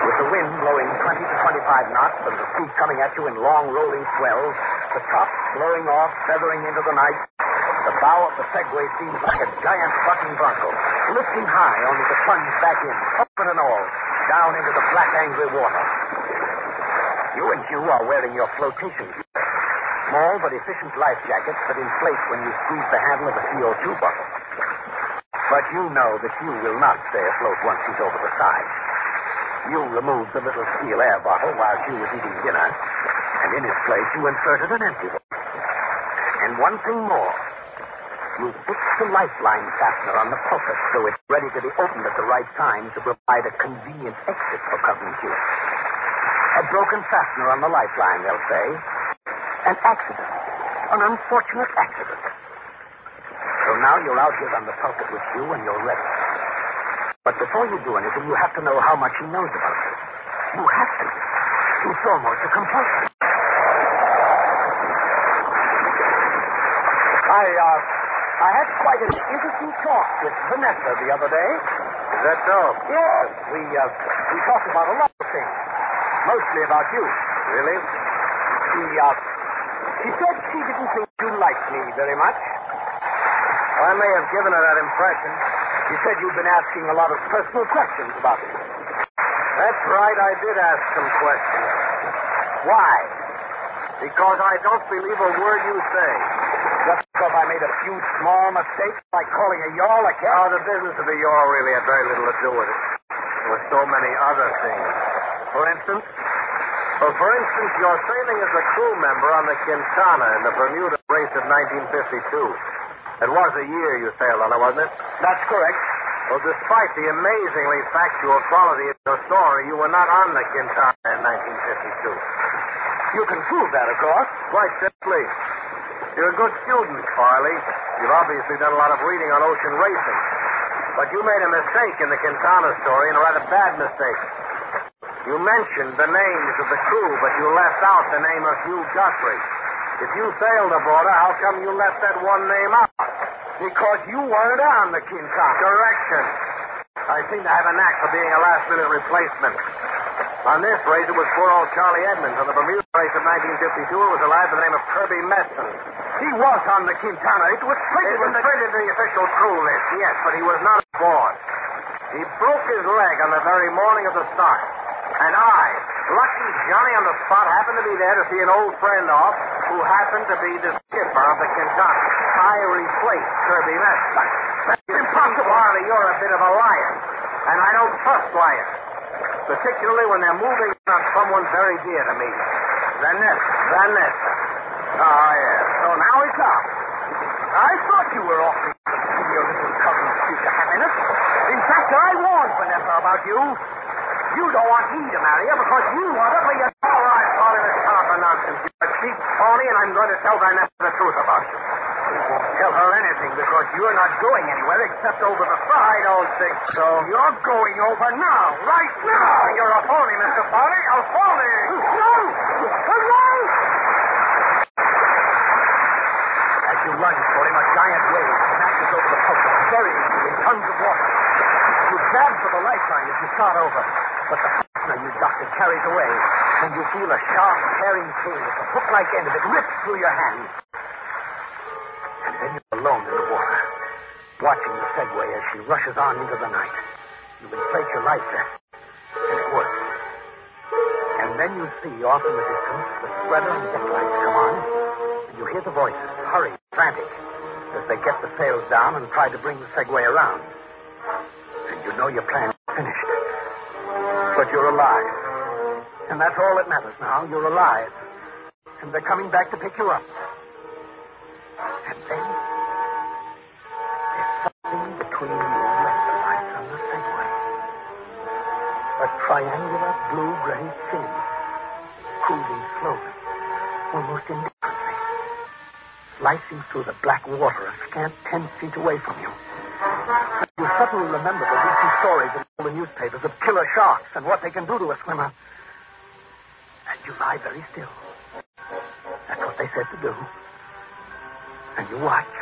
With 0.06 0.22
the 0.22 0.30
wind 0.30 0.46
blowing 0.62 0.86
20 0.86 1.18
to 1.18 1.36
25 1.50 1.90
knots 1.90 2.22
and 2.30 2.38
the 2.38 2.46
sea 2.54 2.70
coming 2.78 3.02
at 3.02 3.10
you 3.18 3.26
in 3.26 3.34
long 3.42 3.74
rolling 3.74 4.06
swells, 4.14 4.54
the 4.94 5.02
tops 5.02 5.34
blowing 5.58 5.82
off, 5.90 6.14
feathering 6.30 6.62
into 6.62 6.78
the 6.86 6.94
night, 6.94 7.18
the 7.42 7.94
bow 7.98 8.30
of 8.30 8.38
the 8.38 8.46
Segway 8.54 8.86
seems 9.02 9.18
like 9.26 9.42
a 9.42 9.50
giant 9.66 9.92
bucking 10.06 10.30
bronco, 10.38 10.70
lifting 11.10 11.42
high 11.50 11.80
only 11.90 12.06
to 12.06 12.16
plunge 12.22 12.54
back 12.62 12.78
in, 12.86 12.96
open 13.18 13.46
and 13.50 13.58
all, 13.58 13.82
down 14.30 14.54
into 14.54 14.70
the 14.78 14.84
black, 14.94 15.10
angry 15.26 15.50
water. 15.58 15.82
You 17.34 17.44
and 17.50 17.60
Hugh 17.66 17.90
are 17.90 18.06
wearing 18.06 18.30
your 18.38 18.46
flotation 18.62 19.10
gear. 19.10 19.26
Small 20.06 20.38
but 20.38 20.54
efficient 20.54 20.94
life 21.02 21.18
jackets 21.26 21.58
that 21.66 21.82
inflate 21.82 22.22
when 22.30 22.46
you 22.46 22.54
squeeze 22.70 22.88
the 22.94 23.00
handle 23.10 23.26
of 23.26 23.34
a 23.34 23.44
CO2 23.58 23.84
bottle. 23.98 24.26
But 25.50 25.66
you 25.74 25.82
know 25.90 26.14
that 26.22 26.30
Hugh 26.38 26.58
will 26.62 26.78
not 26.78 26.94
stay 27.10 27.26
afloat 27.26 27.58
once 27.66 27.82
he's 27.90 27.98
over 28.06 28.18
the 28.22 28.30
side. 28.38 28.85
You 29.66 29.82
removed 29.82 30.30
the 30.30 30.42
little 30.46 30.66
steel 30.78 31.00
air 31.02 31.18
bottle 31.26 31.50
while 31.58 31.78
Hugh 31.86 31.98
was 31.98 32.10
eating 32.14 32.36
dinner, 32.46 32.68
and 32.70 33.50
in 33.58 33.62
its 33.66 33.80
place 33.90 34.08
you 34.14 34.22
inserted 34.30 34.70
an 34.78 34.82
empty 34.82 35.10
one. 35.10 35.26
And 36.46 36.52
one 36.62 36.78
thing 36.86 37.02
more. 37.02 37.34
You 38.38 38.52
fixed 38.68 38.94
the 39.00 39.08
lifeline 39.10 39.66
fastener 39.80 40.14
on 40.22 40.30
the 40.30 40.38
pulpit 40.46 40.78
so 40.94 41.08
it's 41.08 41.18
ready 41.26 41.50
to 41.56 41.60
be 41.66 41.72
opened 41.82 42.04
at 42.04 42.14
the 42.14 42.26
right 42.30 42.46
time 42.54 42.92
to 42.94 43.00
provide 43.00 43.42
a 43.48 43.54
convenient 43.58 44.14
exit 44.28 44.60
for 44.70 44.78
Cousin. 44.86 45.10
A 45.10 46.62
broken 46.70 47.02
fastener 47.10 47.50
on 47.50 47.60
the 47.60 47.68
lifeline, 47.68 48.22
they'll 48.22 48.46
say. 48.46 48.66
An 49.66 49.76
accident. 49.82 50.30
An 50.94 51.00
unfortunate 51.10 51.72
accident. 51.74 52.22
So 53.66 53.70
now 53.82 53.98
you're 54.04 54.20
out 54.20 54.36
here 54.38 54.54
on 54.54 54.64
the 54.64 54.76
pulpit 54.78 55.10
with 55.10 55.22
Hugh 55.34 55.50
and 55.50 55.64
you're 55.64 55.82
ready. 55.82 56.15
But 57.26 57.34
before 57.42 57.66
you 57.66 57.74
do 57.82 57.98
anything, 57.98 58.22
you 58.30 58.38
have 58.38 58.54
to 58.54 58.62
know 58.62 58.78
how 58.78 58.94
much 58.94 59.10
he 59.18 59.26
knows 59.26 59.50
about 59.50 59.76
you. 59.82 60.62
You 60.62 60.64
have 60.70 60.92
to. 60.94 61.06
It's 61.90 62.06
almost 62.06 62.38
a 62.38 62.50
compulsion. 62.54 63.02
I, 67.26 67.44
uh, 67.50 68.46
I 68.46 68.50
had 68.54 68.68
quite 68.78 69.00
an 69.02 69.10
interesting 69.10 69.74
talk 69.82 70.06
with 70.22 70.34
Vanessa 70.54 70.90
the 71.02 71.08
other 71.10 71.26
day. 71.26 71.50
Is 72.14 72.22
that 72.30 72.38
so? 72.46 72.58
Yes, 72.94 73.26
we, 73.50 73.58
uh, 73.74 73.90
we 74.30 74.38
talked 74.46 74.70
about 74.70 74.86
a 74.86 74.96
lot 75.02 75.10
of 75.10 75.26
things. 75.26 75.52
Mostly 76.30 76.62
about 76.62 76.86
you. 76.94 77.02
Really? 77.58 77.78
She, 78.70 78.82
uh, 79.02 79.14
she 79.98 80.08
said 80.14 80.34
she 80.54 80.60
didn't 80.62 80.90
think 80.94 81.10
you 81.26 81.30
liked 81.42 81.66
me 81.74 81.82
very 81.98 82.14
much. 82.14 82.38
I 82.38 83.98
may 83.98 84.10
have 84.14 84.30
given 84.30 84.54
her 84.54 84.62
that 84.62 84.78
impression. 84.78 85.55
She 85.86 85.94
said 86.02 86.18
you'd 86.18 86.34
been 86.34 86.50
asking 86.50 86.84
a 86.90 86.96
lot 86.98 87.14
of 87.14 87.18
personal 87.30 87.62
questions 87.70 88.10
about 88.18 88.42
me. 88.42 88.50
That's 88.50 89.82
right, 89.86 90.18
I 90.18 90.32
did 90.42 90.56
ask 90.58 90.82
some 90.98 91.08
questions. 91.22 91.70
Why? 92.66 92.94
Because 94.02 94.38
I 94.42 94.58
don't 94.66 94.82
believe 94.90 95.14
a 95.14 95.30
word 95.38 95.60
you 95.62 95.78
say. 95.94 96.12
Just 96.90 97.06
because 97.14 97.34
I 97.38 97.44
made 97.46 97.62
a 97.62 97.72
few 97.86 97.94
small 98.18 98.50
mistakes, 98.50 98.98
like 99.14 99.30
calling 99.30 99.60
a 99.62 99.70
yawl 99.78 100.02
a 100.02 100.14
cat? 100.18 100.34
Oh, 100.34 100.46
the 100.50 100.62
business 100.66 100.94
of 100.98 101.06
the 101.06 101.18
yawl 101.18 101.44
really 101.54 101.72
had 101.78 101.86
very 101.86 102.04
little 102.10 102.26
to 102.30 102.36
do 102.42 102.50
with 102.50 102.66
it. 102.66 102.80
There 103.10 103.50
were 103.54 103.64
so 103.70 103.80
many 103.86 104.12
other 104.26 104.48
things. 104.66 104.90
For 105.54 105.62
instance? 105.70 106.04
Well, 106.98 107.14
for 107.14 107.30
instance, 107.30 107.72
your 107.78 107.96
sailing 108.10 108.38
as 108.42 108.52
a 108.58 108.64
crew 108.74 108.94
member 108.98 109.30
on 109.38 109.44
the 109.46 109.56
Quintana 109.62 110.28
in 110.34 110.42
the 110.50 110.54
Bermuda 110.58 110.98
race 111.14 111.32
of 111.38 111.46
1952. 111.46 112.75
It 113.16 113.32
was 113.32 113.52
a 113.56 113.64
year 113.64 114.04
you 114.04 114.12
sailed 114.20 114.44
on 114.44 114.52
it, 114.52 114.60
wasn't 114.60 114.84
it? 114.84 114.92
That's 115.24 115.44
correct. 115.48 115.80
Well, 116.28 116.42
despite 116.42 116.92
the 117.00 117.06
amazingly 117.08 117.80
factual 117.94 118.36
quality 118.52 118.92
of 118.92 118.96
your 119.08 119.16
story, 119.24 119.72
you 119.72 119.76
were 119.80 119.88
not 119.88 120.04
on 120.04 120.36
the 120.36 120.44
Quintana 120.52 121.16
in 121.16 121.24
1952. 121.24 122.12
You 123.16 123.24
can 123.24 123.40
prove 123.48 123.72
that, 123.72 123.88
of 123.88 123.96
course. 124.04 124.28
Quite 124.52 124.72
simply. 124.84 125.22
You're 126.18 126.34
a 126.34 126.36
good 126.36 126.52
student, 126.68 127.00
Farley. 127.16 127.56
You've 128.04 128.12
obviously 128.12 128.60
done 128.60 128.76
a 128.76 128.80
lot 128.80 128.92
of 128.92 129.00
reading 129.00 129.32
on 129.32 129.40
ocean 129.40 129.74
racing. 129.80 130.20
But 131.00 131.08
you 131.08 131.24
made 131.24 131.40
a 131.40 131.50
mistake 131.52 131.96
in 132.04 132.12
the 132.12 132.20
Quintana 132.20 132.76
story, 132.84 133.12
and 133.12 133.16
a 133.16 133.22
rather 133.24 133.44
bad 133.48 133.80
mistake. 133.80 134.20
You 135.24 135.40
mentioned 135.40 135.96
the 135.96 136.10
names 136.10 136.54
of 136.60 136.66
the 136.68 136.80
crew, 136.84 137.10
but 137.24 137.32
you 137.40 137.48
left 137.54 137.80
out 137.80 138.04
the 138.12 138.20
name 138.20 138.44
of 138.44 138.54
Hugh 138.68 138.84
Guthrie. 138.92 139.40
If 139.96 140.10
you 140.12 140.28
sailed 140.36 140.72
aboard 140.76 141.08
her, 141.08 141.16
how 141.16 141.32
come 141.40 141.64
you 141.64 141.72
left 141.72 142.04
that 142.04 142.20
one 142.20 142.44
name 142.44 142.72
out? 142.76 142.92
Because 143.56 144.00
you 144.12 144.20
weren't 144.20 144.60
on 144.60 144.92
the 144.92 145.00
Quintana. 145.00 145.56
Correction. 145.56 146.24
I 147.00 147.24
seem 147.32 147.40
to 147.40 147.48
have 147.48 147.64
a 147.64 147.74
knack 147.80 147.94
for 148.04 148.10
being 148.12 148.28
a 148.28 148.40
last-minute 148.44 148.90
replacement. 148.92 149.56
On 150.46 150.60
this 150.60 150.78
race, 150.84 151.08
it 151.08 151.16
was 151.16 151.24
poor 151.34 151.48
old 151.48 151.72
Charlie 151.72 152.04
Edmonds. 152.12 152.36
On 152.36 152.44
the 152.44 152.52
Bermuda 152.52 152.84
race 152.92 153.14
of 153.16 153.24
1952, 153.24 153.88
it 153.88 154.10
was 154.14 154.20
a 154.20 154.30
lad 154.30 154.52
by 154.52 154.60
the 154.60 154.64
name 154.68 154.76
of 154.76 154.82
Kirby 154.92 155.20
Messon. 155.32 155.68
He 156.20 156.30
was 156.44 156.60
on 156.76 156.84
the 156.84 156.96
Quintana. 157.00 157.56
It 157.56 157.64
was 157.64 157.78
It 157.80 157.88
printed 157.96 158.20
was 158.20 158.30
in 158.30 158.32
the... 158.36 158.42
printed 158.44 158.68
in 158.68 158.80
the 158.84 158.88
official 159.00 159.26
crew 159.40 159.58
list, 159.64 159.86
yes, 159.96 160.14
but 160.28 160.32
he 160.36 160.44
was 160.44 160.60
not 160.60 160.84
aboard. 160.92 161.34
He 162.12 162.22
broke 162.36 162.64
his 162.68 162.84
leg 162.84 163.16
on 163.24 163.32
the 163.32 163.42
very 163.48 163.72
morning 163.72 164.04
of 164.12 164.14
the 164.14 164.26
start. 164.36 164.60
And 165.16 165.32
I, 165.32 165.64
lucky 166.12 166.48
Johnny 166.68 166.92
on 167.00 167.04
the 167.08 167.16
spot, 167.24 167.48
happened 167.48 167.80
to 167.80 167.86
be 167.88 167.96
there 167.96 168.14
to 168.20 168.24
see 168.28 168.40
an 168.44 168.52
old 168.52 168.76
friend 168.78 169.08
off 169.08 169.32
who 169.70 169.78
happened 169.82 170.26
to 170.30 170.36
be 170.38 170.52
the 170.62 170.72
skipper 170.86 171.24
of 171.26 171.36
the 171.42 171.48
Kentucky. 171.58 172.08
I 172.38 172.56
replaced 172.70 173.32
Kirby 173.50 173.76
Messon. 173.76 174.26
That's 174.70 174.86
impossible. 174.86 175.50
Farley, 175.50 175.82
you're 175.86 176.10
a 176.10 176.18
bit 176.22 176.32
of 176.32 176.40
a 176.40 176.50
liar. 176.54 176.92
And 177.46 177.58
I 177.58 177.70
don't 177.74 177.94
trust 178.02 178.28
liars. 178.34 178.70
Particularly 179.46 180.06
when 180.10 180.20
they're 180.22 180.38
moving 180.38 180.70
on 180.90 181.02
someone 181.14 181.44
very 181.50 181.78
dear 181.82 182.02
to 182.02 182.14
me. 182.18 182.30
Vanessa. 183.02 183.50
Vanessa. 183.74 184.30
Oh, 185.02 185.30
yes. 185.34 185.60
So 185.82 185.88
now 185.98 186.16
it's 186.26 186.40
out. 186.42 186.64
I 187.56 187.72
thought 187.90 188.06
you 188.14 188.22
were 188.26 188.42
to 188.42 188.94
see 188.94 189.26
your 189.32 189.44
little 189.50 189.74
cousin's 189.82 190.18
future 190.30 190.54
happiness. 190.54 190.94
In 191.50 191.60
fact, 191.66 191.90
I 191.90 192.10
warned 192.22 192.54
Vanessa 192.58 192.92
about 193.02 193.22
you. 193.26 193.40
You 194.36 194.44
don't 194.52 194.68
want 194.68 194.86
me 194.92 195.00
to 195.10 195.18
marry 195.22 195.46
her 195.48 195.56
because 195.58 195.84
you 195.96 196.04
want 196.12 196.30
her 196.36 196.42
for 196.44 196.54
your... 196.54 196.68
All 196.84 197.02
right, 197.06 197.28
Farley, 197.40 197.60
let's 197.64 197.78
stop 197.82 198.04
the 198.06 198.18
nonsense. 198.20 198.75
Cheap 198.96 199.12
phony, 199.12 199.66
and 199.68 199.76
I'm 199.76 199.92
going 199.92 200.08
to 200.08 200.18
tell 200.24 200.40
Vanessa 200.40 200.72
the 200.80 200.88
truth 200.96 201.16
about 201.20 201.44
you. 201.44 201.58
You 201.60 202.20
won't 202.32 202.48
tell 202.56 202.72
her 202.72 202.90
anything 202.96 203.32
because 203.36 203.66
you're 203.76 203.92
not 203.92 204.08
going 204.24 204.40
anywhere 204.48 204.88
except 204.88 205.20
over 205.20 205.44
the 205.44 205.58
front. 205.68 205.84
I 205.84 205.98
don't 206.00 206.32
think 206.40 206.56
so. 206.72 206.86
You're 207.04 207.36
going 207.44 207.76
over 207.92 208.08
now, 208.16 208.56
right 208.64 208.94
now. 209.04 209.28
You're 209.52 209.74
a 209.76 209.82
phony, 209.84 210.16
Mr. 210.16 210.48
Farley. 210.48 210.80
A 210.80 210.98
phony. 211.12 211.56
No! 211.76 212.12
No! 212.88 213.24
As 216.72 216.78
you 216.88 216.92
lunge 216.96 217.24
for 217.36 217.42
him, 217.52 217.52
a 217.52 217.64
giant 217.76 218.04
wave 218.16 218.32
smashes 218.48 218.90
over 218.96 219.08
the 219.12 219.20
pulpit, 219.28 219.56
burying 219.76 220.04
you 220.08 220.20
in 220.24 220.34
tons 220.40 220.64
of 220.72 220.76
water. 220.80 221.06
You 221.92 221.96
grab 222.00 222.32
for 222.40 222.48
the 222.48 222.62
lifeline 222.64 223.06
as 223.12 223.18
you 223.20 223.28
start 223.36 223.56
over, 223.60 223.82
but 224.32 224.38
the 224.40 224.50
partner 224.72 224.96
you 225.04 225.10
doctored 225.20 225.52
carries 225.60 225.84
away. 225.84 226.10
And 226.56 226.72
you 226.72 226.84
feel 226.96 227.10
a 227.10 227.20
sharp, 227.20 227.60
tearing 227.84 228.08
pain 228.24 228.40
at 228.40 228.54
the 228.56 228.66
hook-like 228.72 229.10
end 229.20 229.26
of 229.28 229.34
it 229.36 229.44
rips 229.52 229.74
through 229.84 229.98
your 230.00 230.14
hand. 230.14 230.42
And 232.26 232.34
then 232.40 232.50
you're 232.56 232.80
alone 232.80 233.04
in 233.04 233.12
the 233.12 233.26
water, 233.28 233.60
watching 234.40 234.72
the 234.72 234.88
Segway 234.96 235.28
as 235.36 235.44
she 235.52 235.58
rushes 235.68 235.96
on 236.00 236.16
into 236.16 236.36
the 236.40 236.48
night. 236.48 236.76
You 237.44 237.52
inflate 237.52 237.88
your 237.92 238.04
life 238.08 238.24
vest, 238.32 238.56
and 239.20 239.36
it 239.36 239.48
works. 239.52 239.80
And 241.20 241.30
then 241.36 241.50
you 241.60 241.66
see 241.84 241.96
off 242.08 242.24
in 242.24 242.32
the 242.32 242.46
distance 242.48 242.88
the 243.04 243.10
spreader 243.20 243.52
and 243.52 243.66
deck 243.76 243.86
lights 243.92 244.16
come 244.24 244.36
on, 244.40 244.54
and 245.28 245.34
you 245.36 245.44
hear 245.52 245.60
the 245.60 245.76
voices, 245.76 246.10
hurried, 246.32 246.56
frantic, 246.72 247.10
as 247.76 247.84
they 247.84 248.00
get 248.00 248.16
the 248.24 248.32
sails 248.40 248.64
down 248.72 248.96
and 248.96 249.04
try 249.12 249.28
to 249.28 249.36
bring 249.44 249.60
the 249.60 249.68
Segway 249.76 250.08
around. 250.08 250.40
And 251.68 251.84
you 251.84 251.92
know 252.00 252.08
your 252.08 252.24
plan 252.24 252.48
is 252.48 252.56
finished. 252.72 253.08
But 254.40 254.48
you're 254.52 254.72
alive. 254.72 255.25
And 256.10 256.20
that's 256.20 256.38
all 256.38 256.54
that 256.56 256.68
matters 256.68 256.94
now. 257.00 257.24
You're 257.26 257.48
alive. 257.48 257.90
And 258.82 258.92
they're 258.94 259.00
coming 259.00 259.30
back 259.30 259.50
to 259.50 259.56
pick 259.56 259.76
you 259.76 259.90
up. 259.90 260.02
And 261.58 261.98
then 262.06 262.26
there's 264.14 264.34
something 264.46 264.98
between 265.02 265.34
you 265.34 265.40
and 265.42 265.98
the 266.06 266.14
lights 266.22 266.52
on 266.56 266.64
the 266.70 266.78
Segway. 266.86 267.28
A 269.02 269.08
triangular 269.26 269.92
blue-gray 270.14 270.66
fin, 270.94 271.10
cruising 272.22 272.64
slowly, 272.80 273.12
almost 273.92 274.26
indifferently, 274.30 274.96
slicing 276.18 276.60
through 276.70 276.84
the 276.84 276.94
black 277.02 277.26
water 277.26 277.66
a 277.66 277.74
scant 277.90 278.14
ten 278.30 278.48
feet 278.60 278.76
away 278.76 278.98
from 278.98 279.18
you. 279.20 279.30
You 280.58 280.66
suddenly 280.78 281.06
remember 281.10 281.44
the 281.44 281.58
recent 281.66 281.92
stories 282.00 282.30
in 282.36 282.42
all 282.58 282.64
the 282.70 282.72
newspapers 282.72 283.24
of 283.24 283.32
killer 283.40 283.66
sharks 283.74 284.10
and 284.14 284.24
what 284.24 284.40
they 284.42 284.50
can 284.50 284.66
do 284.66 284.78
to 284.78 284.92
a 284.92 284.98
swimmer. 285.04 285.32
You 287.06 287.14
lie 287.22 287.38
very 287.38 287.62
still. 287.70 287.86
That's 289.30 289.38
what 289.38 289.54
they 289.62 289.70
said 289.70 289.86
to 289.94 289.98
do. 290.02 290.10
And 291.78 291.86
you 291.86 292.02
watch. 292.02 292.34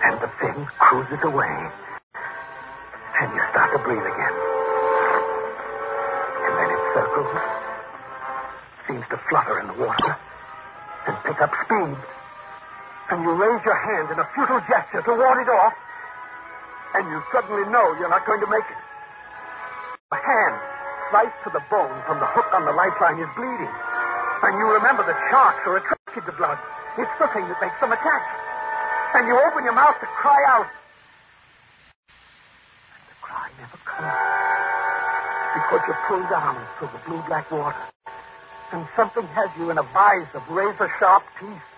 And 0.00 0.16
the 0.16 0.32
fin 0.40 0.64
cruises 0.80 1.20
away. 1.28 1.56
And 3.20 3.28
you 3.36 3.42
start 3.52 3.68
to 3.68 3.80
breathe 3.84 4.00
again. 4.00 4.36
And 6.40 6.52
then 6.56 6.68
it 6.72 6.82
circles, 6.96 7.36
seems 8.88 9.04
to 9.12 9.20
flutter 9.28 9.60
in 9.60 9.66
the 9.68 9.76
water, 9.84 10.16
and 11.04 11.20
pick 11.20 11.36
up 11.44 11.52
speed. 11.68 12.00
And 13.12 13.20
you 13.28 13.32
raise 13.44 13.60
your 13.60 13.76
hand 13.76 14.08
in 14.08 14.16
a 14.16 14.26
futile 14.32 14.64
gesture 14.64 15.04
to 15.04 15.12
ward 15.12 15.36
it 15.36 15.52
off, 15.52 15.76
and 16.96 17.12
you 17.12 17.20
suddenly 17.28 17.68
know 17.68 17.92
you're 18.00 18.08
not 18.08 18.24
going 18.24 18.40
to 18.40 18.48
make 18.48 18.64
it. 18.64 18.80
A 20.12 20.16
hand 20.16 20.63
sliced 21.14 21.46
to 21.46 21.50
the 21.54 21.62
bone 21.70 21.94
from 22.10 22.18
the 22.18 22.26
hook 22.26 22.50
on 22.50 22.66
the 22.66 22.74
lifeline 22.74 23.22
is 23.22 23.30
bleeding. 23.38 23.70
And 24.42 24.58
you 24.58 24.66
remember 24.66 25.06
that 25.06 25.14
sharks 25.30 25.62
are 25.62 25.78
attracted 25.78 26.26
to 26.26 26.34
blood. 26.34 26.58
It's 26.98 27.14
the 27.22 27.30
thing 27.30 27.46
that 27.46 27.54
makes 27.62 27.78
them 27.78 27.94
attack. 27.94 28.22
And 29.14 29.30
you 29.30 29.38
open 29.38 29.62
your 29.62 29.78
mouth 29.78 29.94
to 30.02 30.10
cry 30.18 30.34
out. 30.50 30.66
And 32.98 33.06
the 33.06 33.18
cry 33.22 33.46
never 33.62 33.78
comes. 33.86 34.10
Because 35.54 35.82
you're 35.86 36.02
pulled 36.10 36.26
down 36.34 36.58
through 36.82 36.90
the 36.90 37.02
blue 37.06 37.22
black 37.30 37.46
water. 37.54 37.78
And 38.74 38.82
something 38.98 39.26
has 39.38 39.54
you 39.54 39.70
in 39.70 39.78
a 39.78 39.86
vise 39.94 40.26
of 40.34 40.42
razor 40.50 40.90
sharp 40.98 41.22
teeth. 41.38 41.68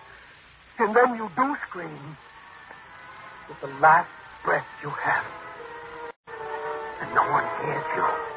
And 0.81 0.97
then 0.97 1.13
you 1.13 1.29
do 1.37 1.53
scream. 1.69 2.17
With 3.45 3.61
the 3.61 3.69
last 3.85 4.09
breath 4.41 4.65
you 4.81 4.89
have. 4.89 5.29
And 7.05 7.13
no 7.13 7.21
one 7.29 7.45
hears 7.61 7.85
you. 7.93 8.36